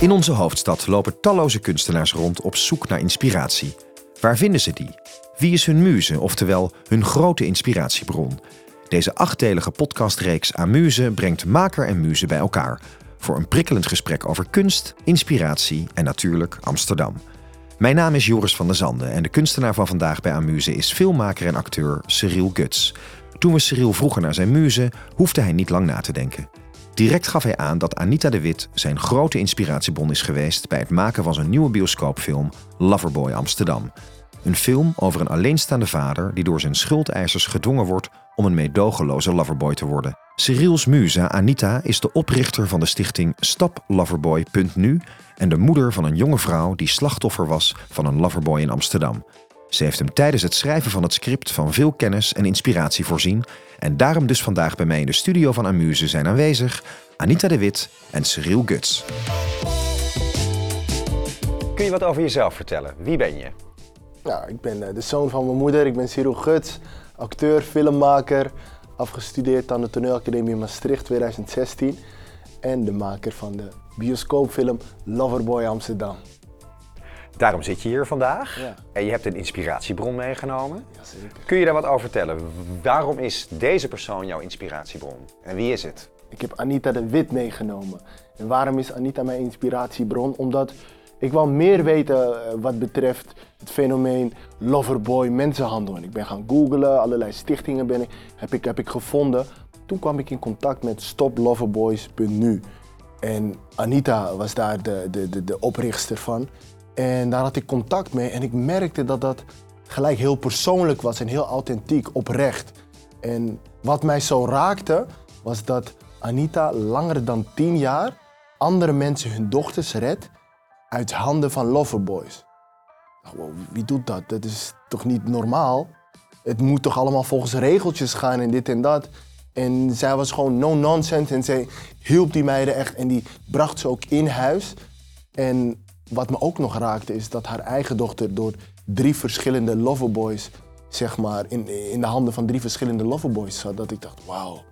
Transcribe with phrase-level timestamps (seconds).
[0.00, 3.74] In onze hoofdstad lopen talloze kunstenaars rond op zoek naar inspiratie.
[4.20, 4.94] Waar vinden ze die?
[5.36, 8.40] Wie is hun muze, oftewel hun grote inspiratiebron?
[8.88, 12.80] Deze achtdelige podcastreeks Amuse brengt maker en muze bij elkaar
[13.18, 17.14] voor een prikkelend gesprek over kunst, inspiratie en natuurlijk Amsterdam.
[17.78, 20.92] Mijn naam is Joris van der Zanden en de kunstenaar van vandaag bij Amuse is
[20.92, 22.94] filmmaker en acteur Cyril Guts.
[23.38, 26.48] Toen we Cyril vroegen naar zijn muze, hoefde hij niet lang na te denken.
[26.94, 30.90] Direct gaf hij aan dat Anita de Wit zijn grote inspiratiebron is geweest bij het
[30.90, 33.92] maken van zijn nieuwe bioscoopfilm Loverboy Amsterdam.
[34.42, 39.34] Een film over een alleenstaande vader die door zijn schuldeisers gedwongen wordt om een meedogenloze
[39.34, 40.18] loverboy te worden.
[40.34, 45.00] Cyril's muze Anita is de oprichter van de stichting StopLoverboy.nu
[45.36, 49.24] en de moeder van een jonge vrouw die slachtoffer was van een loverboy in Amsterdam.
[49.70, 53.44] Ze heeft hem tijdens het schrijven van het script van veel kennis en inspiratie voorzien
[53.78, 56.84] en daarom dus vandaag bij mij in de studio van Amuse zijn aanwezig
[57.16, 59.04] Anita de Wit en Cyril Guts.
[61.74, 62.94] Kun je wat over jezelf vertellen?
[62.98, 63.46] Wie ben je?
[64.22, 65.86] Nou, ik ben eh, de zoon van mijn moeder.
[65.86, 66.78] Ik ben Cyril Guts,
[67.16, 68.50] acteur, filmmaker.
[68.96, 71.98] Afgestudeerd aan de Toneelacademie Maastricht 2016.
[72.60, 76.16] En de maker van de bioscoopfilm Loverboy Amsterdam.
[77.36, 78.60] Daarom zit je hier vandaag.
[78.60, 78.74] Ja.
[78.92, 80.84] En je hebt een inspiratiebron meegenomen.
[80.96, 81.44] Jazeker.
[81.46, 82.38] Kun je daar wat over vertellen?
[82.82, 85.16] Waarom is deze persoon jouw inspiratiebron?
[85.42, 86.10] En wie is het?
[86.28, 88.00] Ik heb Anita de Wit meegenomen.
[88.36, 90.34] En waarom is Anita mijn inspiratiebron?
[90.36, 90.72] Omdat
[91.18, 95.96] ik wil meer weten eh, wat betreft het fenomeen loverboy mensenhandel.
[95.96, 99.44] En ik ben gaan googlen, allerlei stichtingen ben ik, heb, ik, heb ik gevonden.
[99.86, 102.60] Toen kwam ik in contact met stoploverboys.nu.
[103.20, 106.48] En Anita was daar de, de, de, de oprichter van.
[107.00, 109.44] En daar had ik contact mee en ik merkte dat dat
[109.86, 112.72] gelijk heel persoonlijk was en heel authentiek, oprecht.
[113.20, 115.06] En wat mij zo raakte,
[115.42, 118.18] was dat Anita langer dan tien jaar
[118.58, 120.30] andere mensen hun dochters redt
[120.88, 122.44] uit handen van loverboys.
[123.36, 124.28] Wow, wie doet dat?
[124.28, 125.88] Dat is toch niet normaal?
[126.42, 129.08] Het moet toch allemaal volgens regeltjes gaan en dit en dat.
[129.52, 131.68] En zij was gewoon no nonsense en zij
[132.02, 134.74] hielp die meiden echt en die bracht ze ook in huis.
[135.34, 138.54] En wat me ook nog raakte is dat haar eigen dochter door
[138.84, 140.50] drie verschillende loverboys,
[140.88, 143.76] zeg maar, in, in de handen van drie verschillende loverboys zat.
[143.76, 144.62] Dat ik dacht, wauw,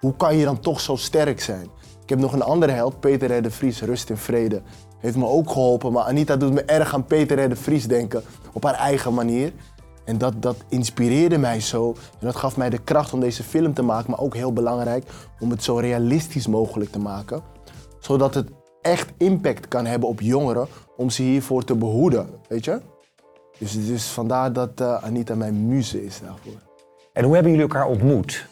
[0.00, 1.68] hoe kan je dan toch zo sterk zijn?
[2.02, 3.42] Ik heb nog een andere held, Peter R.
[3.42, 4.62] de Vries, Rust in Vrede.
[4.98, 7.48] Heeft me ook geholpen, maar Anita doet me erg aan Peter R.
[7.48, 9.52] de Vries denken, op haar eigen manier.
[10.04, 11.88] En dat, dat inspireerde mij zo.
[11.90, 15.06] En dat gaf mij de kracht om deze film te maken, maar ook heel belangrijk
[15.40, 17.42] om het zo realistisch mogelijk te maken.
[18.00, 18.50] Zodat het
[18.84, 22.80] echt impact kan hebben op jongeren om ze hiervoor te behoeden, weet je?
[23.58, 26.60] Dus, dus vandaar dat eh, Anita mijn muze is daarvoor.
[27.12, 28.46] En hoe hebben jullie elkaar ontmoet?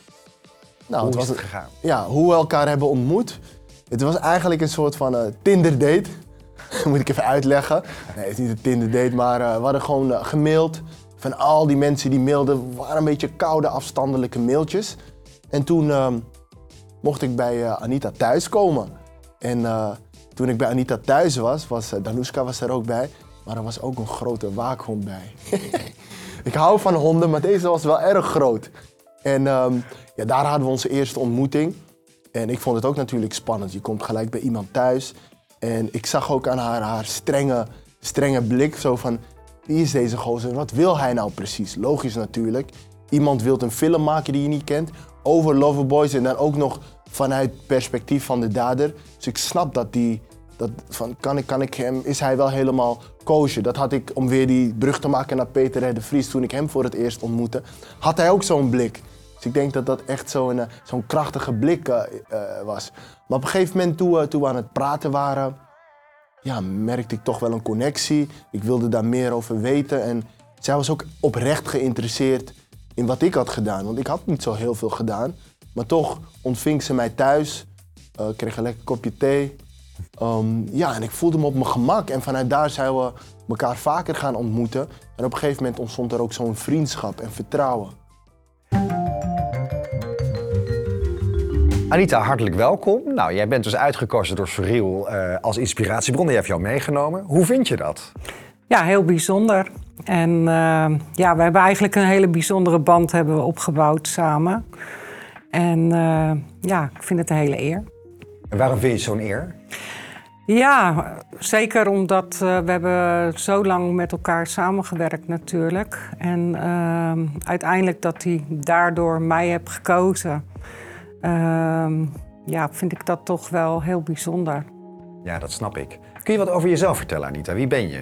[0.86, 1.68] Nou, hoe het is was het gegaan?
[1.80, 3.40] Ja, hoe we elkaar hebben ontmoet.
[3.88, 6.10] Het was eigenlijk een soort van eh, Tinder date.
[6.88, 7.82] Moet ik even uitleggen.
[8.16, 10.80] Nee, het is niet een Tinder date, maar eh, we hadden gewoon eh, gemaild.
[11.16, 14.96] Van al die mensen die mailden, waren een beetje koude, afstandelijke mailtjes.
[15.50, 16.18] En toen ehm,
[17.02, 18.88] mocht ik bij eh, Anita thuis komen.
[19.38, 19.90] En eh,
[20.42, 23.10] toen ik bij Anita thuis was, was uh, Danuska was er ook bij.
[23.44, 25.34] Maar er was ook een grote waakhond bij.
[26.44, 28.70] ik hou van honden, maar deze was wel erg groot.
[29.22, 29.74] En ehm,
[30.14, 31.74] ja, daar hadden we onze eerste ontmoeting.
[32.32, 33.72] En ik vond het ook natuurlijk spannend.
[33.72, 35.14] Je komt gelijk bij iemand thuis.
[35.58, 37.66] En ik zag ook aan haar, haar strenge,
[38.00, 39.18] strenge blik zo van...
[39.64, 40.54] Wie is deze gozer?
[40.54, 41.74] Wat wil hij nou precies?
[41.74, 42.70] Logisch natuurlijk.
[43.08, 44.90] Iemand wil een film maken die je niet kent.
[45.22, 46.80] Over Loverboys en dan ook nog
[47.10, 48.94] vanuit perspectief van de dader.
[49.16, 50.22] Dus ik snap dat die...
[50.62, 53.60] Dat van, kan, ik, kan ik hem, is hij wel helemaal koosje?
[53.60, 56.28] Dat had ik, om weer die brug te maken naar Peter de Vries...
[56.28, 57.62] toen ik hem voor het eerst ontmoette,
[57.98, 59.02] had hij ook zo'n blik.
[59.34, 62.90] Dus ik denk dat dat echt zo'n eh, zo'n krachtige blik eh, eh, was.
[63.28, 65.56] Maar op een gegeven moment, toen, toen we aan het praten waren,
[66.42, 68.28] ja, merkte ik toch wel een connectie.
[68.50, 70.02] Ik wilde daar meer over weten.
[70.02, 70.22] En
[70.58, 72.52] zij was ook oprecht geïnteresseerd
[72.94, 73.84] in wat ik had gedaan.
[73.84, 75.34] Want ik had niet zo heel veel gedaan.
[75.74, 77.66] Maar toch ontving ze mij thuis,
[78.14, 79.56] eh, kreeg een lekker kopje thee.
[80.18, 82.10] Ehm, ja, en ik voelde me op mijn gemak.
[82.10, 83.12] En vanuit daar zijn we
[83.48, 84.88] elkaar vaker gaan ontmoeten.
[85.16, 87.88] En op een gegeven moment ontstond er ook zo'n vriendschap en vertrouwen.
[91.88, 93.00] Anita, hartelijk welkom.
[93.14, 96.26] Nou, jij bent dus uitgekozen door Cyril eh, als inspiratiebron.
[96.26, 97.22] Die heeft jou meegenomen.
[97.22, 98.12] Hoe vind je dat?
[98.66, 99.70] Ja, heel bijzonder.
[100.04, 104.66] En eh, ja, we hebben eigenlijk een hele bijzondere band hebben we opgebouwd samen.
[105.50, 107.82] En eh, ja, ik vind het een hele eer.
[108.52, 109.54] En waarom vind je het zo'n eer?
[110.46, 116.08] Ja, zeker omdat eh, we hebben zo lang met elkaar samengewerkt natuurlijk.
[116.18, 120.44] En eh, uiteindelijk dat hij daardoor mij heeft gekozen,
[121.20, 121.90] eh,
[122.46, 124.64] ja, vind ik dat toch wel heel bijzonder.
[125.24, 125.98] Ja, dat snap ik.
[126.22, 127.54] Kun je wat over jezelf vertellen, Anita?
[127.54, 128.00] Wie ben je?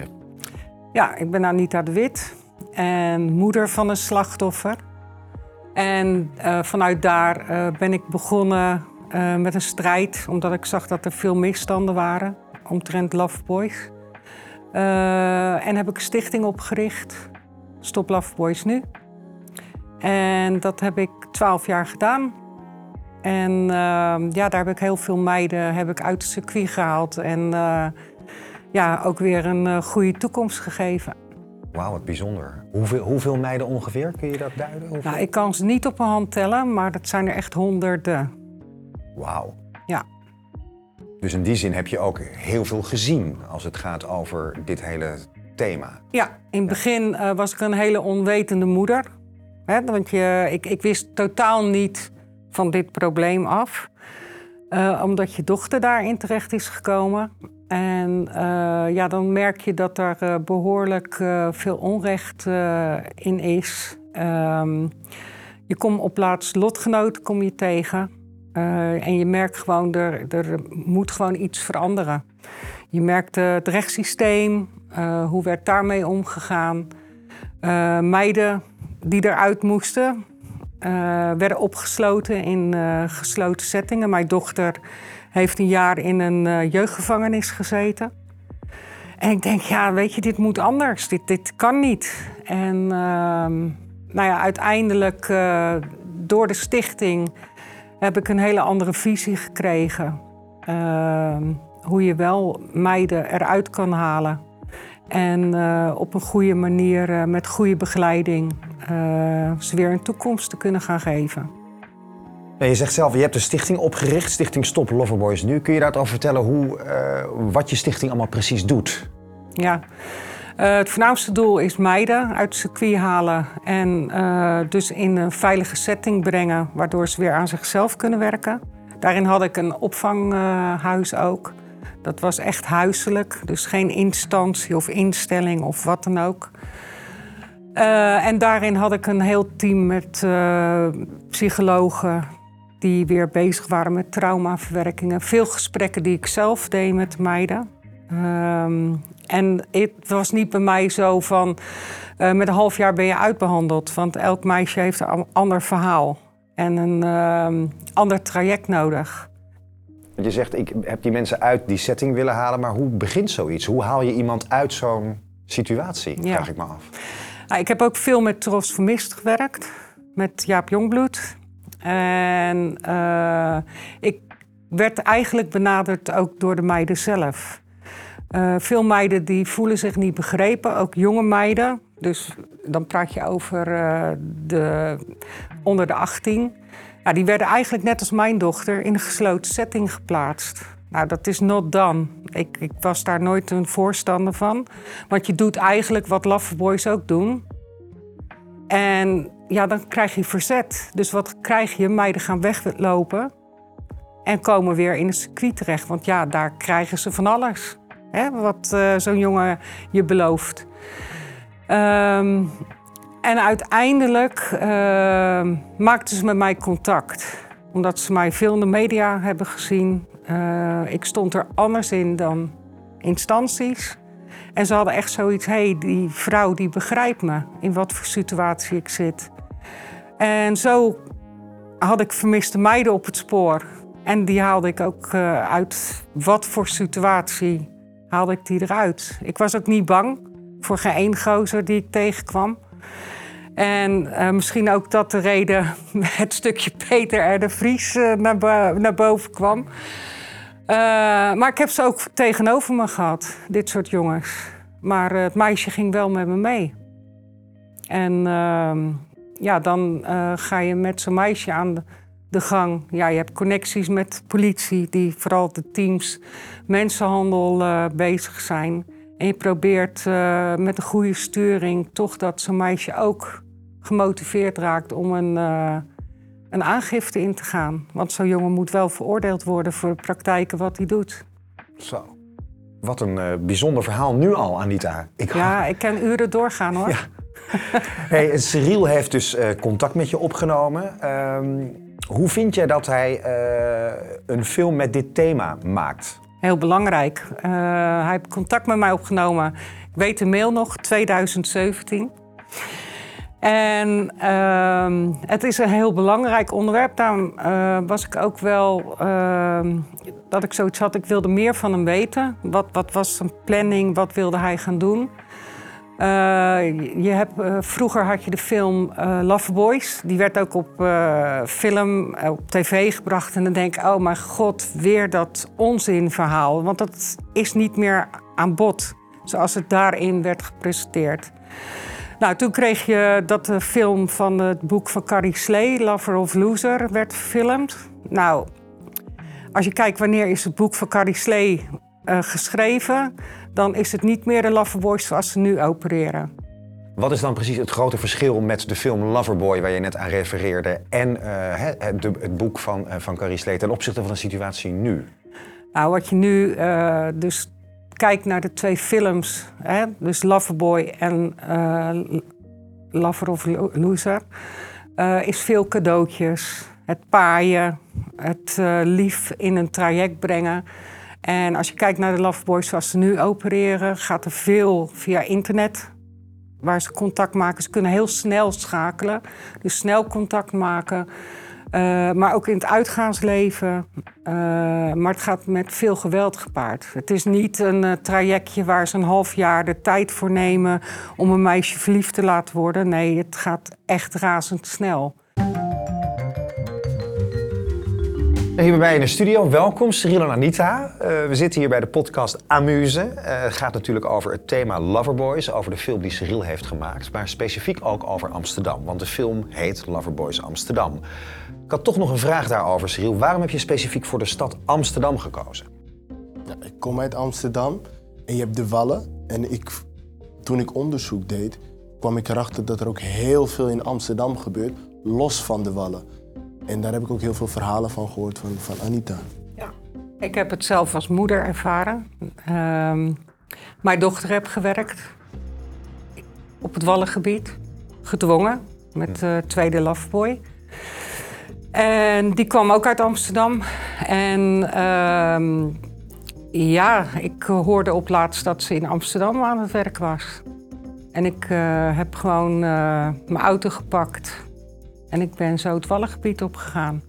[0.93, 2.35] Ja, ik ben Anita de Wit
[2.73, 4.75] en moeder van een slachtoffer.
[5.73, 8.83] En uh, vanuit daar uh, ben ik begonnen
[9.15, 12.37] uh, met een strijd, omdat ik zag dat er veel misstanden waren
[12.69, 13.89] omtrent Love Boys.
[14.71, 17.29] en heb ik een stichting opgericht,
[17.79, 18.81] Stop Love Boys Nu.
[19.99, 22.33] En dat heb ik twaalf jaar gedaan.
[23.21, 23.65] En
[24.31, 27.17] ja, daar heb ik heel veel meiden heb ik uit het circuit gehaald.
[27.17, 27.49] En
[28.71, 31.13] ja, ook weer een goede toekomst gegeven.
[31.71, 32.65] Wauw, wat bijzonder.
[32.71, 34.13] Hoeveel, hoeveel meiden ongeveer?
[34.17, 34.99] Kun je dat duiden?
[35.03, 38.40] Nou, ik kan ze niet op mijn hand tellen, maar dat zijn er echt honderden.
[39.15, 39.53] Wauw.
[39.85, 40.03] Ja.
[41.19, 44.85] Dus in die zin heb je ook heel veel gezien als het gaat over dit
[44.85, 45.17] hele
[45.55, 45.99] thema.
[46.11, 49.05] Ja, in het begin uh, was ik een hele onwetende moeder.
[49.65, 52.11] Hè, want je, ik, ik wist totaal niet
[52.49, 53.89] van dit probleem af.
[54.69, 57.31] Uh, omdat je dochter daarin terecht is gekomen.
[57.67, 58.35] En uh,
[58.93, 61.15] ja, dan merk je dat er uh, behoorlijk
[61.51, 62.45] veel onrecht
[63.15, 63.97] in is.
[64.13, 64.89] Um,
[65.65, 68.20] je komt op plaats lotgenoten kom je tegen.
[68.53, 72.23] En je merkt gewoon, er, er moet gewoon iets veranderen.
[72.89, 74.69] Je merkt het rechtssysteem,
[75.29, 76.87] hoe werd daarmee omgegaan.
[78.01, 78.63] meiden
[79.05, 80.25] die eruit moesten,
[81.37, 82.75] werden opgesloten in
[83.07, 84.09] gesloten settingen.
[84.09, 84.75] Mijn dochter
[85.29, 88.11] heeft een jaar in een jeugdgevangenis gezeten.
[89.17, 91.07] En ik denk, ja, weet je, dit moet anders.
[91.07, 92.29] Dit, dit kan niet.
[92.43, 92.89] En uh,
[94.11, 95.27] nou ja, uiteindelijk
[96.03, 97.31] door de stichting
[98.01, 100.21] heb ik een hele andere visie gekregen.
[100.61, 104.39] Ehm, hoe je wel meiden eruit kan halen.
[105.07, 108.53] En uh, op een goede manier, met goede begeleiding,
[109.59, 111.49] ze weer een toekomst te kunnen gaan geven
[112.67, 115.59] je zegt zelf, je hebt een stichting opgericht, Stichting Stop Loverboys Nu.
[115.59, 116.79] Kun je daarover vertellen hoe,
[117.51, 119.09] wat je stichting allemaal precies doet?
[119.53, 119.79] Ja,
[120.57, 125.31] uh, het voornaamste doel is meiden uit het circuit halen en uh, dus in een
[125.31, 128.61] veilige setting brengen, waardoor ze weer aan zichzelf kunnen werken.
[128.99, 131.53] Daarin had ik een opvanghuis ook.
[132.01, 136.51] Dat was echt huiselijk, dus geen instantie of instelling of wat dan ook.
[137.73, 140.25] Uh, en daarin had ik een heel team met
[141.29, 142.23] psychologen,
[142.79, 145.21] die weer bezig waren met traumaverwerkingen.
[145.21, 147.69] Veel gesprekken die ik zelf deed met meiden.
[148.11, 151.57] Um, en het was niet bij mij zo van
[152.17, 153.93] uh, met een half jaar ben je uitbehandeld.
[153.93, 156.17] Want elk meisje heeft een ander verhaal
[156.55, 159.29] en een uh, ander traject nodig.
[160.15, 163.65] Je zegt, ik heb die mensen uit die setting willen halen, maar hoe begint zoiets?
[163.65, 166.33] Hoe haal je iemand uit zo'n situatie, ja.
[166.33, 166.89] vraag ik me af.
[167.47, 169.71] Nou, ik heb ook veel met Tros Vermist gewerkt,
[170.15, 171.37] met Jaap Jongbloed.
[171.79, 173.57] En uh,
[173.99, 174.19] ik
[174.69, 177.60] werd eigenlijk benaderd ook door de meiden zelf.
[178.35, 181.81] Uh, veel meiden die voelen zich niet begrepen, ook jonge meiden.
[181.99, 182.35] Dus
[182.65, 184.11] dan praat je over uh,
[184.45, 184.97] de,
[185.63, 186.53] onder de 18.
[187.03, 190.65] Nou, die werden eigenlijk net als mijn dochter in een gesloten setting geplaatst.
[190.89, 192.05] Nou, dat is not done.
[192.25, 194.67] Ik, ik was daar nooit een voorstander van.
[195.07, 197.45] Want je doet eigenlijk wat Love Boys ook doen.
[198.67, 200.91] En ja, dan krijg je verzet.
[200.93, 201.89] Dus wat krijg je?
[201.89, 203.31] Meiden gaan weglopen
[204.23, 205.87] en komen weer in het circuit terecht.
[205.87, 207.77] Want ja, daar krijgen ze van alles.
[208.31, 209.59] Wat uh, zo'n jongen
[209.91, 210.67] je belooft.
[211.67, 212.51] Um,
[213.21, 214.61] en uiteindelijk uh,
[215.77, 217.37] maakten ze met mij contact.
[217.73, 220.07] Omdat ze mij veel in de media hebben gezien.
[220.29, 222.51] Uh, ik stond er anders in dan
[222.97, 223.97] instanties.
[224.53, 228.05] En ze hadden echt zoiets, hé, hey, die vrouw die begrijpt me in wat voor
[228.05, 229.29] situatie ik zit.
[230.17, 230.99] En zo
[231.79, 233.65] had ik vermiste meiden op het spoor.
[234.03, 237.69] En die haalde ik ook uh, uit wat voor situatie
[238.11, 239.19] haalde ik die eruit.
[239.23, 240.19] Ik was ook niet bang
[240.59, 242.57] voor geen één gozer die ik tegenkwam.
[243.55, 245.65] En uh, misschien ook dat de reden
[246.21, 248.37] het stukje Peter er de Vries uh, naar,
[248.79, 249.59] naar, boven kwam.
[249.59, 249.65] Uh,
[251.33, 254.49] maar ik heb ze ook tegenover me gehad, dit soort jongens.
[254.81, 256.73] Maar het meisje ging wel met me mee.
[257.87, 258.89] En ehm,
[259.33, 261.81] ja, dan ga je met zo'n meisje aan de,
[262.31, 262.83] de, gang.
[262.89, 266.19] Ja, je hebt connecties met politie, die vooral de teams
[266.67, 268.85] mensenhandel uh, bezig zijn.
[269.17, 273.43] En je probeert uh, met een goede sturing toch dat zo'n meisje ook
[273.79, 275.35] gemotiveerd raakt om een,
[276.49, 277.87] een aangifte in te gaan.
[277.93, 281.25] Want zo'n jongen moet wel veroordeeld worden voor de praktijken wat hij doet.
[281.77, 282.05] Zo.
[282.81, 285.07] Wat een bijzonder verhaal nu al, Anita.
[285.15, 286.89] Ik ja, ik kan uren doorgaan hoor.
[286.89, 286.97] Ja.
[288.15, 291.09] hey, Cyril heeft dus uh, contact met je opgenomen.
[291.09, 291.80] Um,
[292.11, 293.93] hoe vind jij dat hij uh,
[294.25, 296.19] een film met dit thema maakt?
[296.39, 297.27] Heel belangrijk.
[297.37, 297.51] Eh,
[298.01, 299.53] hij heeft contact met mij opgenomen.
[299.89, 302.11] Ik weet de mail nog, 2017.
[303.39, 306.95] En ehm, het is een heel belangrijk onderwerp.
[306.95, 309.77] Daarom eh, was ik ook wel ehm,
[310.29, 310.95] dat ik zoiets had.
[310.95, 312.37] Ik wilde meer van hem weten.
[312.41, 313.95] Wat, wat was zijn planning?
[313.95, 315.09] Wat wilde hij gaan doen?
[316.01, 316.07] Eh,
[317.03, 320.01] je hebt, eh, vroeger had je de film uh, Loveboys.
[320.03, 320.83] Die werd ook op
[321.47, 323.35] film, op tv gebracht.
[323.35, 326.63] En dan denk ik, oh mijn god, weer dat onzinverhaal.
[326.63, 328.93] Want dat is niet meer aan bod,
[329.23, 331.31] zoals het daarin werd gepresenteerd.
[332.19, 336.33] Nou, toen kreeg je dat de film van het boek van Carrie Slee, Lover of
[336.33, 337.89] Loser, werd gefilmd.
[338.09, 338.47] Nou,
[339.51, 341.69] als je kijkt wanneer is het boek van Carrie Slee
[342.05, 343.15] uh, geschreven,
[343.53, 346.31] dan is het niet meer de Loverboy zoals ze nu opereren.
[346.95, 350.09] Wat is dan precies het grote verschil met de film Loverboy, waar je net aan
[350.09, 351.17] refereerde, en uh,
[351.77, 355.05] het, het, boek van, uh, van Carrie Slee ten opzichte van de situatie nu?
[355.73, 356.55] Nou, wat je nu
[357.15, 357.51] dus
[357.93, 361.35] kijkt naar de twee films, hè, dus Loverboy en
[362.89, 364.21] Lover of Loser,
[365.21, 366.69] is veel cadeautjes.
[366.85, 367.79] Het paaien,
[368.15, 370.63] het lief in een traject brengen.
[371.21, 375.21] En als je kijkt naar de Loverboys zoals ze nu opereren, gaat er veel via
[375.21, 375.91] internet.
[376.59, 377.63] Waar ze contact maken.
[377.63, 379.21] Ze kunnen heel snel schakelen.
[379.61, 381.07] Dus snel contact maken.
[381.71, 383.87] Uh, maar ook in het uitgaansleven.
[384.23, 384.33] Uh,
[384.93, 386.87] maar het gaat met veel geweld gepaard.
[386.93, 390.81] Het is niet een uh, trajectje waar ze een half jaar de tijd voor nemen
[391.15, 392.87] om een meisje verliefd te laten worden.
[392.87, 395.15] Nee, het gaat echt razendsnel.
[398.61, 400.95] Hier bij mij in de studio, welkom Cyril en Anita.
[400.99, 403.11] we zitten hier bij de podcast Amuse.
[403.15, 407.27] het gaat natuurlijk over het thema Loverboys, over de film die Cyril heeft gemaakt, maar
[407.27, 410.99] specifiek ook over Amsterdam, want de film heet Loverboys Amsterdam.
[411.65, 413.17] Ik had toch nog een vraag daarover, Cyril.
[413.17, 415.65] Waarom heb je specifiek voor de stad Amsterdam gekozen?
[416.59, 417.81] Ik kom uit Amsterdam
[418.25, 419.25] en je hebt de Wallen.
[419.27, 419.71] En ik,
[420.43, 421.59] toen ik onderzoek deed,
[421.99, 426.19] kwam ik erachter dat er ook heel veel in Amsterdam gebeurt, los van de Wallen.
[426.71, 429.17] En daar heb ik ook heel veel verhalen van gehoord van, van Anita.
[429.55, 429.69] Ja,
[430.19, 432.07] ik heb het zelf als moeder ervaren.
[432.49, 433.17] Um,
[433.81, 435.01] mijn dochter heb gewerkt
[436.61, 437.57] op het Wallengebied,
[438.01, 438.61] gedwongen
[438.93, 440.41] met uh, tweede Loveboy.
[441.71, 443.61] En die kwam ook uit Amsterdam.
[444.07, 445.67] En uh,
[446.71, 450.41] ja, ik hoorde op laatst dat ze in Amsterdam aan het werk was.
[451.11, 454.49] En ik uh, heb gewoon uh, mijn auto gepakt.
[455.11, 457.01] En ik ben zo het Wallengebied opgegaan.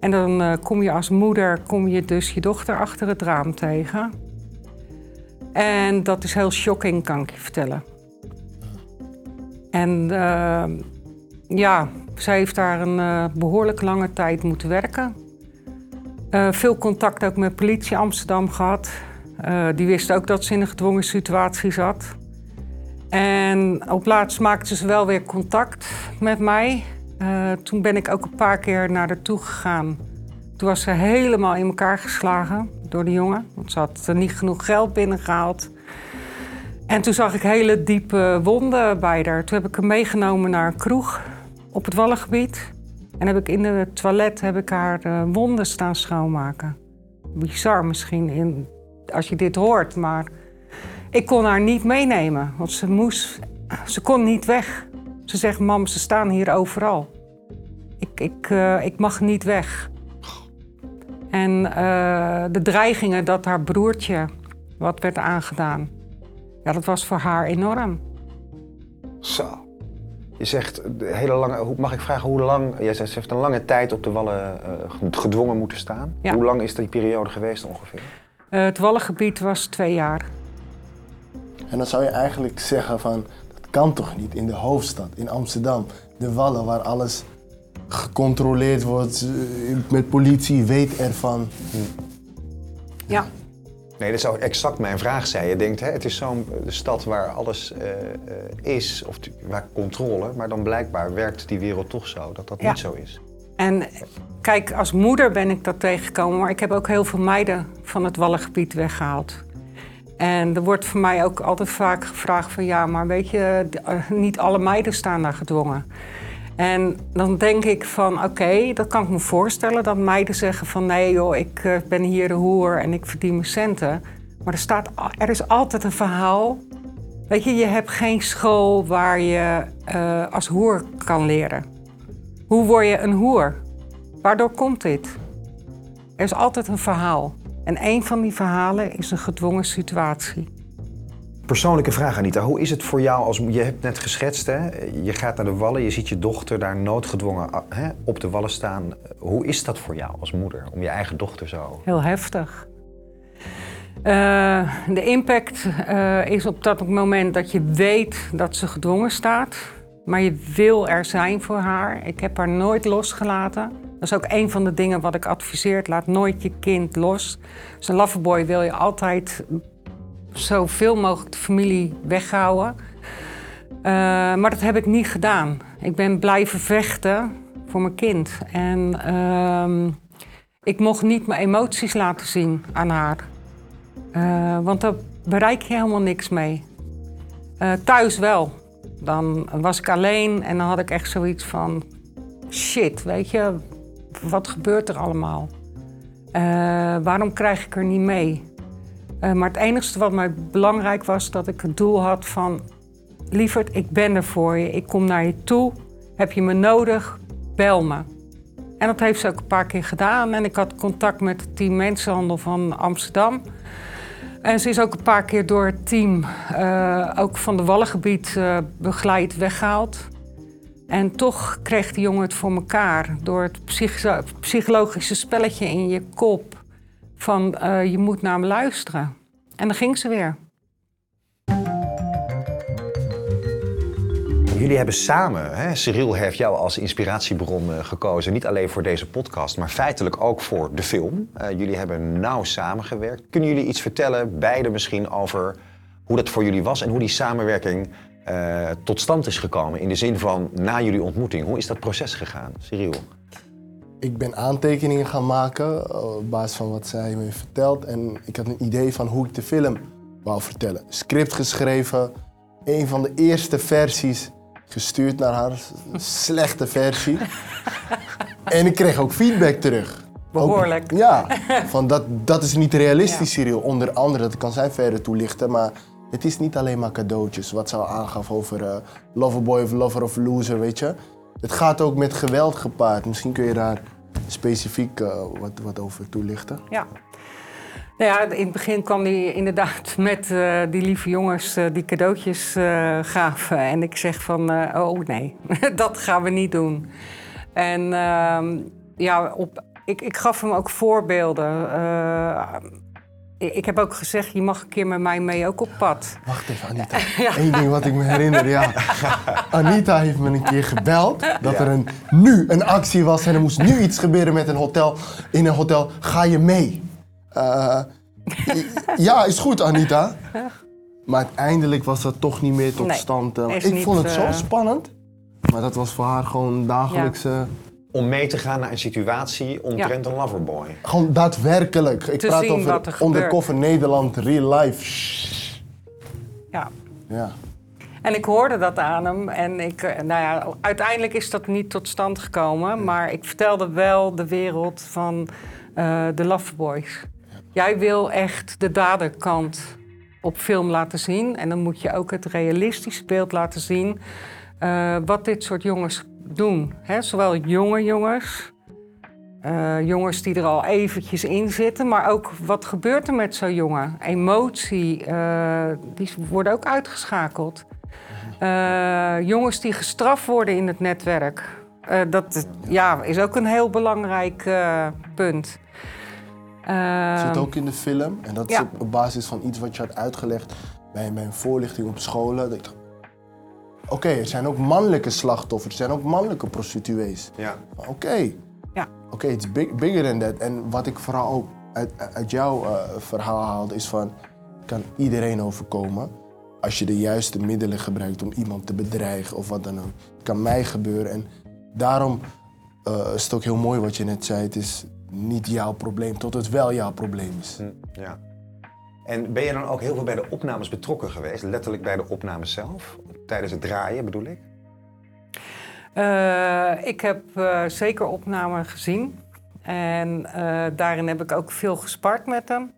[0.00, 3.54] En dan uh, kom je als moeder kom je dus je dochter achter het raam
[3.54, 4.12] tegen.
[5.52, 7.84] En dat is heel shocking, kan ik je vertellen.
[9.70, 10.80] En ehm,
[11.48, 15.16] ja, zij heeft daar een uh, behoorlijk lange tijd moeten werken.
[16.50, 18.90] Veel contact ook met politie Amsterdam gehad.
[19.74, 22.16] Die wist ook dat ze in een gedwongen situatie zat.
[23.08, 25.86] En op laatst maakte ze wel weer contact
[26.20, 26.84] met mij.
[27.62, 29.98] Toen ben ik ook een paar keer naar haar toe gegaan.
[30.56, 33.46] Toen was ze helemaal in elkaar geslagen door de jongen.
[33.54, 35.70] Want ze had niet genoeg geld binnengehaald.
[36.86, 39.44] En toen zag ik hele diepe wonden bij haar.
[39.44, 41.22] Toen heb ik haar meegenomen naar een kroeg
[41.70, 42.72] op het Wallengebied.
[43.18, 46.76] En heb ik in de toilet heb ik haar uh, wonden staan schoonmaken.
[47.34, 48.68] Bizar misschien in,
[49.12, 50.26] als je dit hoort, maar
[51.10, 52.54] ik kon haar niet meenemen.
[52.58, 53.38] Want ze moest,
[53.86, 54.86] ze kon niet weg.
[55.24, 57.13] Ze zegt, mam, ze staan hier overal.
[58.04, 59.90] Ik, ik, uh, ik mag niet weg.
[61.30, 64.28] En uh, de dreigingen dat haar broertje
[64.78, 65.90] wat werd aangedaan,
[66.64, 68.00] ja, dat was voor haar enorm.
[69.20, 69.44] Zo.
[70.38, 73.64] Je zegt, hele lange, mag ik vragen hoe lang, jij zegt, ze heeft een lange
[73.64, 74.60] tijd op de wallen
[75.02, 76.14] uh, gedwongen moeten staan.
[76.22, 76.34] Ja.
[76.34, 78.02] Hoe lang is die periode geweest ongeveer?
[78.50, 80.26] Uh, het wallengebied was twee jaar.
[81.70, 85.28] En dan zou je eigenlijk zeggen van, dat kan toch niet in de hoofdstad, in
[85.28, 85.86] Amsterdam.
[86.18, 87.24] De wallen waar alles
[87.94, 89.22] gecontroleerd wordt,
[89.68, 91.48] eh, met politie weet ervan.
[91.70, 92.02] Hm.
[93.06, 93.26] Ja.
[93.98, 95.56] Nee, dat is ook exact mijn vraag, zei je.
[95.56, 100.48] denkt, hè, het is zo'n stad waar alles uh, uh, is, of waar controle, maar
[100.48, 102.68] dan blijkbaar werkt die wereld toch zo, dat dat ja.
[102.68, 103.20] niet zo is.
[103.56, 103.82] En
[104.40, 108.04] kijk, als moeder ben ik dat tegengekomen, maar ik heb ook heel veel meiden van
[108.04, 109.34] het Wallengebied weggehaald.
[110.16, 113.68] En er wordt voor mij ook altijd vaak gevraagd van ja, maar weet je,
[114.08, 115.86] niet alle meiden staan daar gedwongen.
[116.56, 120.86] En dan denk ik van oké, dat kan ik me voorstellen dat meiden zeggen van
[120.86, 124.02] nee joh, ik uh, ben hier de hoer en ik verdien mijn centen.
[124.44, 126.58] Maar er, staat, er is altijd een verhaal.
[127.28, 131.64] Weet je, je hebt geen school waar je uh, als hoer kan leren.
[132.46, 133.54] Hoe word je een hoer?
[134.22, 135.16] Waardoor komt dit?
[136.16, 137.34] Er is altijd een verhaal.
[137.64, 140.53] En een van die verhalen is een gedwongen situatie.
[141.46, 142.40] Persoonlijke vraag, Anita.
[142.40, 143.36] Hoe is het voor jou als...
[143.48, 144.68] Je hebt net geschetst, hè?
[145.02, 148.30] Je gaat naar de Wallen, je ziet je dochter daar noodgedwongen ah, hè, op de
[148.30, 148.92] Wallen staan.
[149.18, 151.80] Hoe is dat voor jou als moeder, om je eigen dochter zo...
[151.84, 152.66] Heel heftig.
[154.04, 159.56] Uh, de impact uh, is op dat moment dat je weet dat ze gedwongen staat.
[160.04, 162.06] Maar je wil er zijn voor haar.
[162.06, 163.72] Ik heb haar nooit losgelaten.
[163.82, 165.82] Dat is ook een van de dingen wat ik adviseer.
[165.86, 167.38] Laat nooit je kind los.
[167.76, 169.44] Als een wil je altijd
[170.38, 172.76] zoveel mogelijk de familie weghouden.
[173.76, 173.82] Uh,
[174.34, 175.58] maar dat heb ik niet gedaan.
[175.80, 177.32] Ik ben blijven vechten
[177.66, 178.38] voor mijn kind.
[178.52, 179.92] En uh,
[180.62, 183.16] ik mocht niet mijn emoties laten zien aan haar.
[184.16, 184.94] Uh, want daar
[185.28, 186.64] bereik je helemaal niks mee.
[187.58, 188.52] Uh, thuis wel.
[189.00, 191.82] Dan was ik alleen en dan had ik echt zoiets van...
[192.50, 193.54] Shit, weet je,
[194.22, 195.48] wat gebeurt er allemaal?
[197.02, 198.53] Waarom krijg ik er niet mee?
[199.32, 202.60] Maar het enige wat mij belangrijk was, dat ik het doel had van...
[203.30, 204.70] Lieverd, ik ben er voor je.
[204.70, 205.72] Ik kom naar je toe.
[206.16, 207.18] Heb je me nodig?
[207.56, 207.98] Bel me.
[208.78, 210.32] En dat heeft ze ook een paar keer gedaan.
[210.32, 213.40] En ik had contact met het team Mensenhandel van Amsterdam...
[214.44, 218.34] En ze is ook een paar keer door het team, uh, ook van de Wallengebied,
[218.38, 220.08] uh, begeleid weggehaald.
[220.86, 226.02] En toch kreeg die jongen het voor elkaar door het psych psychologische spelletje in je
[226.14, 226.63] kop
[227.24, 229.16] van uh, je moet naar me luisteren.
[229.56, 230.36] En dan ging ze weer.
[234.58, 238.32] Jullie hebben samen, hè, Cyril heeft jou als inspiratiebron uh, gekozen.
[238.32, 241.30] Niet alleen voor deze podcast, maar feitelijk ook voor de film.
[241.42, 243.22] Uh, jullie hebben nauw samengewerkt.
[243.30, 245.56] Kunnen jullie iets vertellen, beide misschien, over
[246.04, 247.88] hoe dat voor jullie was en hoe die samenwerking
[248.84, 249.80] tot stand is gekomen?
[249.80, 251.44] In de zin van na jullie ontmoeting.
[251.46, 252.94] Hoe is dat proces gegaan, Cyril?
[254.04, 257.84] Ik ben aantekeningen gaan maken op basis van wat zij me vertelt.
[257.84, 259.76] En ik had een idee van hoe ik de film
[260.22, 260.82] wou vertellen.
[260.88, 262.12] Script geschreven,
[262.64, 264.30] een van de eerste versies
[264.66, 265.50] gestuurd naar haar.
[265.92, 267.18] Een slechte versie.
[268.44, 270.04] en ik kreeg ook feedback terug.
[270.32, 270.92] Behoorlijk.
[270.92, 271.26] Ook, ja,
[271.66, 273.42] van dat, dat is niet realistisch, ja.
[273.42, 273.60] Cyril.
[273.60, 275.72] Onder andere, dat kan zij verder toelichten, maar
[276.10, 277.52] het is niet alleen maar cadeautjes.
[277.52, 278.76] Wat ze al aangaf over uh,
[279.14, 280.94] loverboy of lover of loser, weet je.
[281.40, 283.06] Het gaat ook met geweld gepaard.
[283.06, 283.82] Misschien kun je daar
[284.26, 286.58] specifiek uh, wat, wat over toelichten.
[286.70, 286.86] Ja.
[287.98, 291.84] Nou ja, in het begin kwam hij inderdaad met uh, die lieve jongens uh, die
[291.84, 292.52] cadeautjes
[293.02, 293.58] gaven.
[293.58, 295.36] En ik zeg van, oh nee,
[295.74, 296.86] dat gaan we niet doen.
[297.52, 298.58] En ehm,
[298.96, 301.70] ja, op, ik, ik gaf hem ook voorbeelden.
[303.38, 306.18] Ik heb ook gezegd, je mag een keer met mij mee ook op pad.
[306.26, 306.98] Wacht even, Anita.
[307.22, 307.36] ja.
[307.38, 308.72] Eén ding wat ik me herinner, ja.
[309.50, 311.58] Anita heeft me een keer gebeld dat ja.
[311.58, 314.96] er een, nu een actie was en er moest nu iets gebeuren met een hotel.
[315.30, 316.82] In een hotel, ga je mee?
[317.36, 317.80] Uh,
[318.96, 320.16] ja, is goed, Anita.
[321.04, 323.38] Maar uiteindelijk was dat toch niet meer tot nee, stand.
[323.38, 324.32] Uh, ik niet, vond het zo uh...
[324.32, 324.90] spannend.
[325.52, 327.28] Maar dat was voor haar gewoon dagelijkse...
[327.28, 327.46] Ja.
[327.94, 330.10] Om mee te gaan naar een situatie omtrent ja.
[330.10, 330.66] een loverboy.
[330.82, 332.04] Gewoon daadwerkelijk.
[332.06, 334.84] Ik te praat zien over undercover Nederland, real life.
[336.50, 336.70] Ja.
[337.08, 337.32] ja.
[338.02, 339.28] En ik hoorde dat aan hem.
[339.28, 342.84] En ik, nou ja, uiteindelijk is dat niet tot stand gekomen.
[342.84, 345.28] Maar ik vertelde wel de wereld van
[345.74, 347.04] uh, de loverboys.
[347.52, 349.76] Jij wil echt de daderkant
[350.20, 351.36] op film laten zien.
[351.36, 354.00] En dan moet je ook het realistische beeld laten zien.
[354.60, 356.74] Uh, wat dit soort jongens doen.
[356.82, 357.02] Hè?
[357.02, 358.52] Zowel jonge jongens,
[359.46, 361.88] uh, jongens die er al eventjes in zitten.
[361.88, 363.96] Maar ook wat gebeurt er met zo'n jongen?
[364.00, 367.64] Emotie, uh, die worden ook uitgeschakeld.
[369.20, 371.42] jongens die gestraft worden in het netwerk.
[372.10, 374.48] dat ja, is ook een heel belangrijk
[375.14, 375.58] punt.
[377.16, 378.18] Zit ook in de film.
[378.22, 378.60] En dat ja.
[378.60, 380.54] is op basis van iets wat je had uitgelegd
[380.92, 382.50] bij mijn voorlichting op scholen.
[382.50, 382.72] Dat ik
[383.84, 387.30] Oké, okay, er zijn ook mannelijke slachtoffers, er zijn ook mannelijke prostituees.
[387.36, 387.58] Ja.
[387.76, 387.88] Oké.
[387.88, 388.36] Okay.
[388.74, 388.88] Ja.
[389.04, 390.38] Oké, okay, it's big, bigger than that.
[390.38, 394.12] En wat ik vooral ook uit, uit jouw uh, verhaal haalde is van...
[394.66, 396.10] kan iedereen overkomen
[396.60, 399.92] als je de juiste middelen gebruikt om iemand te bedreigen of wat dan ook.
[400.14, 401.26] Het kan mij gebeuren en
[401.74, 402.20] daarom
[402.88, 404.42] uh, is het ook heel mooi wat je net zei.
[404.42, 407.60] Het is niet jouw probleem tot het wel jouw probleem is.
[407.92, 408.18] Ja.
[409.04, 411.42] En ben je dan ook heel veel bij de opnames betrokken geweest?
[411.42, 412.98] Letterlijk bij de opnames zelf?
[413.26, 414.38] Tijdens het draaien bedoel ik?
[415.94, 419.18] Uh, ik heb uh, zeker opnamen gezien.
[419.62, 422.72] En uh, daarin heb ik ook veel gespart met hem.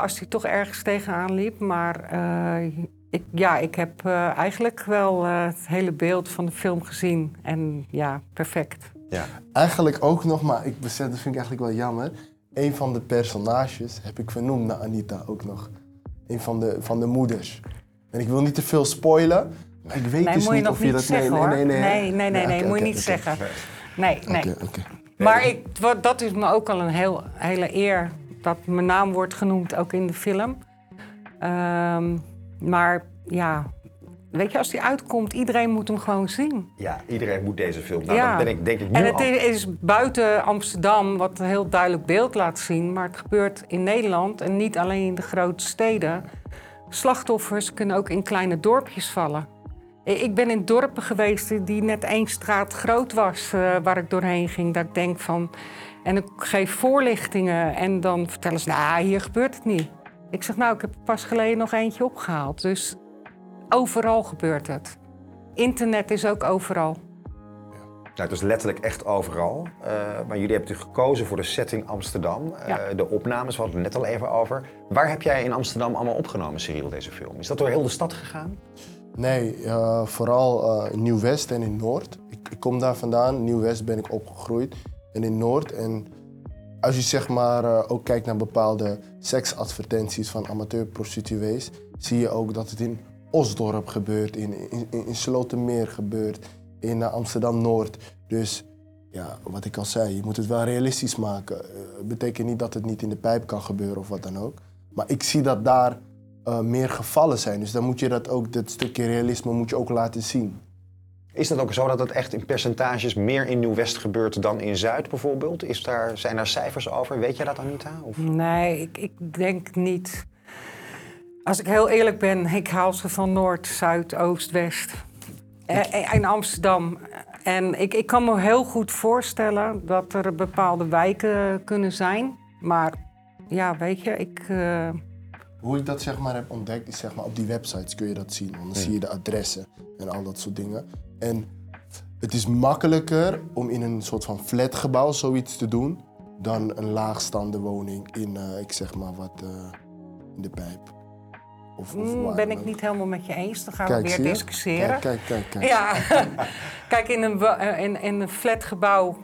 [0.00, 1.58] als hij toch ergens tegenaan liep.
[1.58, 2.10] Maar
[3.10, 7.36] ik, ja, ik heb eigenlijk wel het hele beeld van de film gezien.
[7.42, 8.90] En ja, perfect.
[9.08, 9.24] Ja.
[9.52, 12.10] Eigenlijk ook nog, maar ik besef, dat vind ik eigenlijk wel jammer.
[12.58, 15.70] Een van de personages heb ik vernoemd naar Anita ook nog.
[16.26, 17.60] Een van de, van de moeders.
[18.10, 20.92] En ik wil niet te veel spoilen, maar ik weet Nee, dus niet of je
[20.92, 21.02] dat...
[21.02, 23.36] zeggen nee, nee, nee, nee, nee, Ja, moet je niet zeggen.
[23.96, 24.42] Nee, nee.
[25.16, 28.10] Maar ik, wat- dat is me ook al een heel, hele eer
[28.42, 30.58] dat mijn naam wordt genoemd, ook in de film.
[31.38, 32.16] Ehm,
[32.58, 33.66] maar ja,
[34.30, 36.68] weet je, als die uitkomt, iedereen moet hem gewoon zien.
[36.76, 38.04] Ja, iedereen moet deze film.
[38.04, 38.36] Nou, ja.
[38.36, 39.20] dan ben ik denk ik nu en het al...
[39.20, 42.92] is, buiten Amsterdam, wat een heel duidelijk beeld laat zien.
[42.92, 46.24] Maar het gebeurt in Nederland en niet alleen in de grote steden.
[46.88, 49.48] Slachtoffers kunnen ook in kleine dorpjes vallen.
[50.04, 54.48] Ik ben in dorpen geweest die net één straat groot was, eh, waar ik doorheen
[54.48, 54.74] ging.
[54.74, 55.50] Dat ik denk van.
[56.02, 59.90] En ik geef voorlichtingen en dan vertellen ze, nou, hier gebeurt het niet.
[60.30, 62.62] Ik zeg, nou, ik heb pas geleden nog eentje opgehaald.
[62.62, 62.96] Dus
[63.68, 64.96] overal gebeurt het.
[65.54, 66.96] Internet is ook overal.
[68.04, 69.66] Nou, het is letterlijk echt overal.
[69.82, 69.90] Eh,
[70.28, 72.54] maar jullie hebben natuurlijk gekozen voor de setting Amsterdam.
[72.54, 72.94] Eh, Ja.
[72.94, 74.68] De opnames, we hadden het net al even over.
[74.88, 77.36] Waar heb jij in Amsterdam allemaal opgenomen, Cyril, deze film?
[77.38, 78.58] Is dat door heel de stad gegaan?
[79.14, 82.18] Nee, eh, vooral eh, in Nieuw-West en in Noord.
[82.28, 83.34] Ik, ik kom daar vandaan.
[83.34, 84.74] In Nieuw-West ben ik opgegroeid.
[85.12, 85.72] En in Noord.
[85.72, 86.06] En
[86.80, 92.54] als je zeg maar eh, ook kijkt naar bepaalde seksadvertenties van amateurprostituees, zie je ook
[92.54, 96.46] dat het in Osdorp gebeurt, in, in, in Slotermeer gebeurt,
[96.80, 98.14] in eh, Amsterdam-Noord.
[98.28, 98.64] Dus
[99.10, 101.64] ja, wat ik al zei, je moet het wel realistisch maken.
[101.64, 104.38] Eh, Het betekent niet dat het niet in de pijp kan gebeuren of wat dan
[104.38, 104.58] ook.
[104.94, 105.98] Maar ik zie dat daar
[106.44, 107.60] eh, meer gevallen zijn.
[107.60, 110.60] Dus dan moet je dat ook, dat stukje realisme moet je ook laten zien.
[111.32, 114.76] Is dat ook zo dat het echt in percentages meer in Nieuw-West gebeurt dan in
[114.76, 115.64] Zuid bijvoorbeeld?
[115.64, 117.18] Is daar, zijn daar cijfers over?
[117.18, 118.00] Weet jij dat, Anita?
[118.02, 118.18] Of?
[118.18, 120.26] Nee, ik, ik denk niet.
[121.48, 124.92] Als ik heel eerlijk ben, ik haal ze van Noord, Zuid, Oost, West.
[125.66, 126.98] Eh, In Amsterdam.
[127.42, 132.36] En ik, ik kan me heel goed voorstellen dat er bepaalde wijken kunnen zijn.
[132.60, 132.94] Maar
[133.48, 134.44] ja, weet je, ik.
[134.48, 134.88] eh,
[135.60, 138.14] Hoe ik dat zeg maar heb ontdekt, is zeg maar op die websites kun je
[138.14, 138.50] dat zien.
[138.50, 139.66] Want dan zie je de adressen
[139.98, 140.90] en al dat soort dingen.
[141.18, 141.48] En
[142.18, 146.00] het is makkelijker om in een soort van flatgebouw zoiets te doen
[146.40, 149.48] dan een laagstaande woning in, eh, ik zeg maar wat, eh,
[150.36, 150.96] in de pijp.
[151.78, 153.64] Of, of mm, ben ik niet helemaal met je eens.
[153.64, 154.32] Dan gaan Kijk, we weer je?
[154.32, 155.00] discussiëren.
[155.00, 155.50] Kijk, kijk, kijk.
[155.50, 155.64] kijk.
[155.64, 155.92] Ja,
[156.88, 159.16] kijk, in een, eh, in, in een flatgebouw,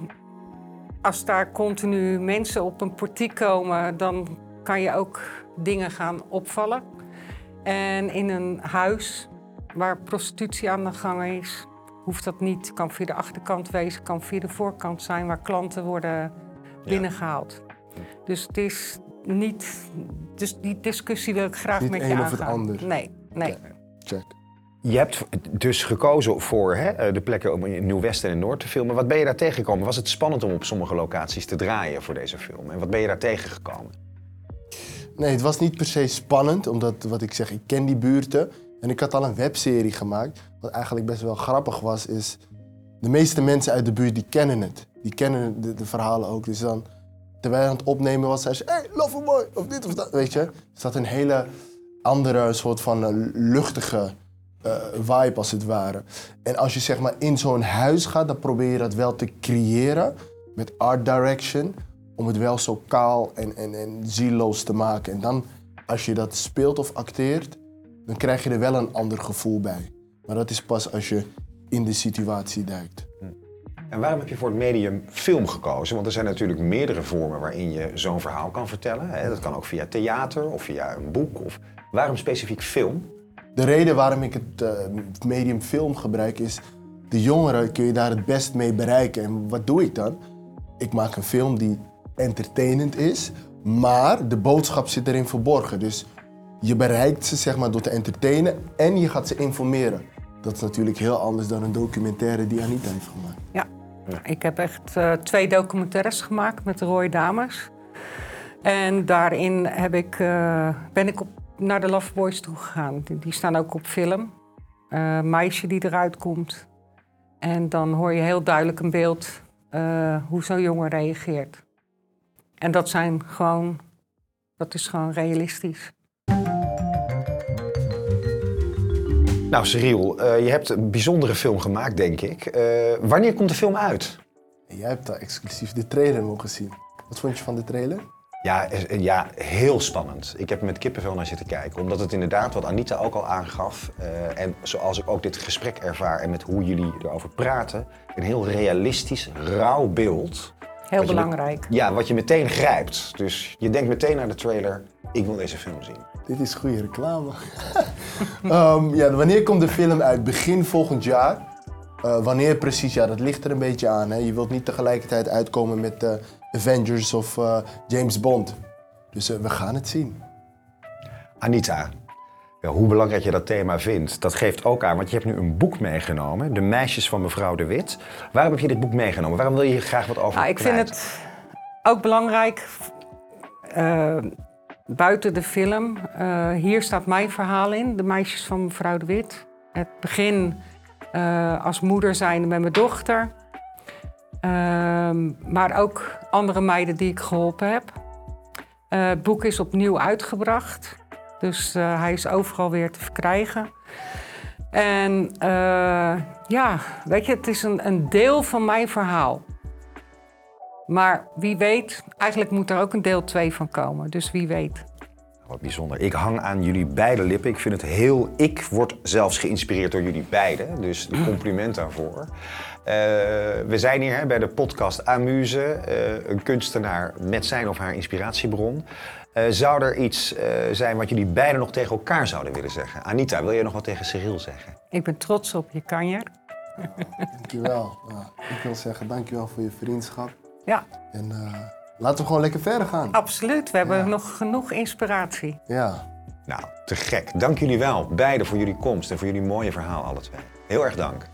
[1.03, 5.21] als daar continu mensen op een portiek komen, dan kan je ook
[5.57, 6.83] dingen gaan opvallen.
[7.63, 9.29] En in een huis
[9.75, 11.67] waar prostitutie aan de gang is,
[12.05, 12.73] hoeft dat niet.
[12.73, 16.33] Kan via de achterkant wezen, kan via de voorkant zijn, waar klanten worden
[16.85, 17.63] binnengehaald.
[18.25, 19.91] Dus het is niet.
[20.35, 22.33] Dus die discussie wil ik graag Niet met je een aangaan.
[22.33, 22.87] of het ander.
[22.87, 23.57] Nee, nee.
[23.99, 24.25] Check.
[24.81, 28.61] Je hebt dus gekozen voor hè, eh, de plekken om in Nieuw-West en in Noord
[28.61, 28.95] te filmen.
[28.95, 29.85] Wat ben je daar tegengekomen?
[29.85, 32.71] Was het spannend om op sommige locaties te draaien voor deze film?
[32.71, 33.93] En wat ben je daar tegengekomen?
[35.17, 38.51] Nee, het was niet per se spannend, omdat wat ik zeg, ik ken die buurten.
[38.81, 40.41] En ik had al een webserie gemaakt.
[40.61, 42.39] Wat eigenlijk best wel grappig was, is
[43.01, 44.87] de meeste mensen uit de buurt die kennen het.
[45.03, 46.45] Die kennen de, de verhalen ook.
[46.45, 46.85] Dus dan,
[47.45, 50.33] terwijl je aan het opnemen was, zei ze, hey, Loverboy, of dit of dat, weet
[50.33, 50.51] je.
[50.73, 51.47] Dus dat een hele
[52.03, 54.11] andere soort van eh, luchtige
[54.63, 56.03] eh, vibe als het ware.
[56.43, 59.29] En als je zeg maar in zo'n huis gaat, dan probeer je dat wel te
[59.41, 60.15] creëren
[60.55, 61.75] met art direction.
[62.17, 65.13] Om het wel zo kaal en, en, en zieloos te maken.
[65.13, 65.45] En dan,
[65.87, 67.59] als je dat speelt of acteert,
[68.07, 69.93] dan krijg je er wel een ander gevoel bij.
[70.27, 71.23] Maar dat is pas als je
[71.69, 73.07] in de situatie duikt.
[73.89, 75.95] En waarom heb je voor het medium film gekozen?
[75.95, 79.11] Want er zijn natuurlijk meerdere vormen waarin je zo'n verhaal kan vertellen.
[79.11, 79.29] Hè?
[79.29, 81.45] Dat kan ook via theater of via een boek.
[81.45, 81.59] Of...
[81.91, 83.11] Waarom specifiek film?
[83.55, 84.71] De reden waarom ik het eh,
[85.27, 86.61] medium film gebruik is...
[87.09, 89.25] de jongeren kun je daar het best mee bereiken.
[89.25, 90.19] En wat doe ik dan?
[90.79, 91.79] Ik maak een film die
[92.15, 95.81] entertainend is, maar de boodschap zit erin verborgen.
[95.81, 96.07] Dus
[96.61, 100.03] je bereikt ze zeg maar, door te entertainen en je gaat ze informeren.
[100.41, 103.41] Dat is natuurlijk heel anders dan een documentaire die Anita heeft gemaakt.
[103.53, 103.67] Ja,
[104.23, 107.71] ik heb echt eh, twee documentaires gemaakt met de Rode Dames.
[108.63, 113.03] En daarin heb ik, eh, ben ik op, naar de Loveboys toe gegaan.
[113.03, 114.33] Die, staan ook op film.
[114.89, 116.67] Eh, meisje die eruit komt.
[117.39, 119.43] En dan hoor je heel duidelijk een beeld
[120.29, 121.65] hoe zo'n jongen reageert.
[122.55, 123.81] En dat zijn gewoon,
[124.57, 125.93] dat is gewoon realistisch.
[129.55, 132.47] Nou, Cyril, eh, je hebt een bijzondere film gemaakt, denk ik.
[132.47, 132.63] Eh,
[133.01, 134.19] wanneer komt de film uit?
[134.69, 136.73] En jij hebt daar exclusief de trailer mogen zien.
[137.09, 138.01] Wat vond je van de trailer?
[138.43, 140.35] Ja, eh, ja, heel spannend.
[140.37, 141.81] Ik heb er met kippenvel naar zitten kijken.
[141.83, 143.91] Omdat het inderdaad, wat Anita ook al aangaf...
[143.99, 147.87] eh, en zoals ik ook dit gesprek ervaar en met hoe jullie erover praten...
[148.15, 150.55] een heel realistisch, rauw beeld
[150.89, 151.67] Heel met- belangrijk.
[151.71, 153.13] Ja, wat je meteen grijpt.
[153.17, 154.83] Dus je denkt meteen naar de trailer,
[155.15, 155.97] ik wil deze film zien.
[156.27, 157.31] Dit is goede reclame.
[158.43, 160.25] Ehm, ja, wanneer komt de film uit?
[160.25, 161.39] Begin volgend jaar.
[162.03, 162.95] Eh, wanneer precies?
[162.95, 164.11] Ja, dat ligt er een beetje aan.
[164.11, 164.17] Hè?
[164.17, 166.13] Je wilt niet tegelijkertijd uitkomen met eh,
[166.53, 168.55] Avengers of eh, James Bond.
[169.11, 170.23] Dus eh, we gaan het zien.
[171.39, 171.89] Anita,
[172.61, 175.37] ja, hoe belangrijk je dat thema vindt, dat geeft ook aan, want je hebt nu
[175.37, 177.99] een boek meegenomen, De Meisjes van mevrouw De Wit.
[178.33, 179.37] Waarom heb je dit boek meegenomen?
[179.37, 181.19] Waarom wil je hier graag wat over Nou, ik vind het
[181.83, 182.69] ook belangrijk,
[184.87, 189.47] buiten de film, eh, hier staat mijn verhaal in, De Meisjes van mevrouw De Wit.
[189.73, 190.55] Het begin
[191.13, 193.33] eh, als moeder zijnde met mijn dochter.
[194.41, 197.93] Ehm, maar ook andere meiden die ik geholpen heb.
[198.89, 200.97] Eh, het boek is opnieuw uitgebracht.
[201.39, 203.71] Dus hij is overal weer te verkrijgen.
[204.71, 205.31] En
[206.47, 209.43] ja, weet je, het is een deel van mijn verhaal.
[210.87, 214.11] Maar wie weet, eigenlijk moet er ook een deel 2 van komen.
[214.11, 214.85] Dus wie weet.
[215.47, 216.01] Wat bijzonder.
[216.01, 217.51] Ik hang aan jullie beide lippen.
[217.51, 218.33] Ik vind het heel...
[218.37, 220.81] Ik word zelfs geïnspireerd door jullie beiden.
[220.81, 222.29] Dus een compliment daarvoor.
[222.85, 222.95] Eh,
[223.67, 225.63] we zijn hier hè, bij de podcast Amuse.
[225.63, 228.85] eh, een kunstenaar met zijn of haar inspiratiebron.
[229.33, 233.05] Eh, zou er iets eh, zijn wat jullie beiden nog tegen elkaar zouden willen zeggen?
[233.05, 234.73] Anita, wil jij nog wat tegen Cyril zeggen?
[234.91, 236.23] Ik ben trots op je kanjer.
[237.33, 237.99] Dankjewel.
[238.09, 240.31] Ja, ik wil zeggen dankjewel voor je vriendschap.
[240.65, 241.55] Ja, En eh,
[241.99, 243.13] laten we gewoon lekker verder gaan.
[243.13, 243.71] absoluut.
[243.71, 244.05] We hebben Ja.
[244.05, 245.61] nog genoeg inspiratie.
[245.67, 246.13] Ja.
[246.47, 247.41] Nou, te gek.
[247.41, 250.41] Dank jullie wel, beiden, voor jullie komst en voor jullie mooie verhaal, alle twee.
[250.69, 251.27] Heel erg dank.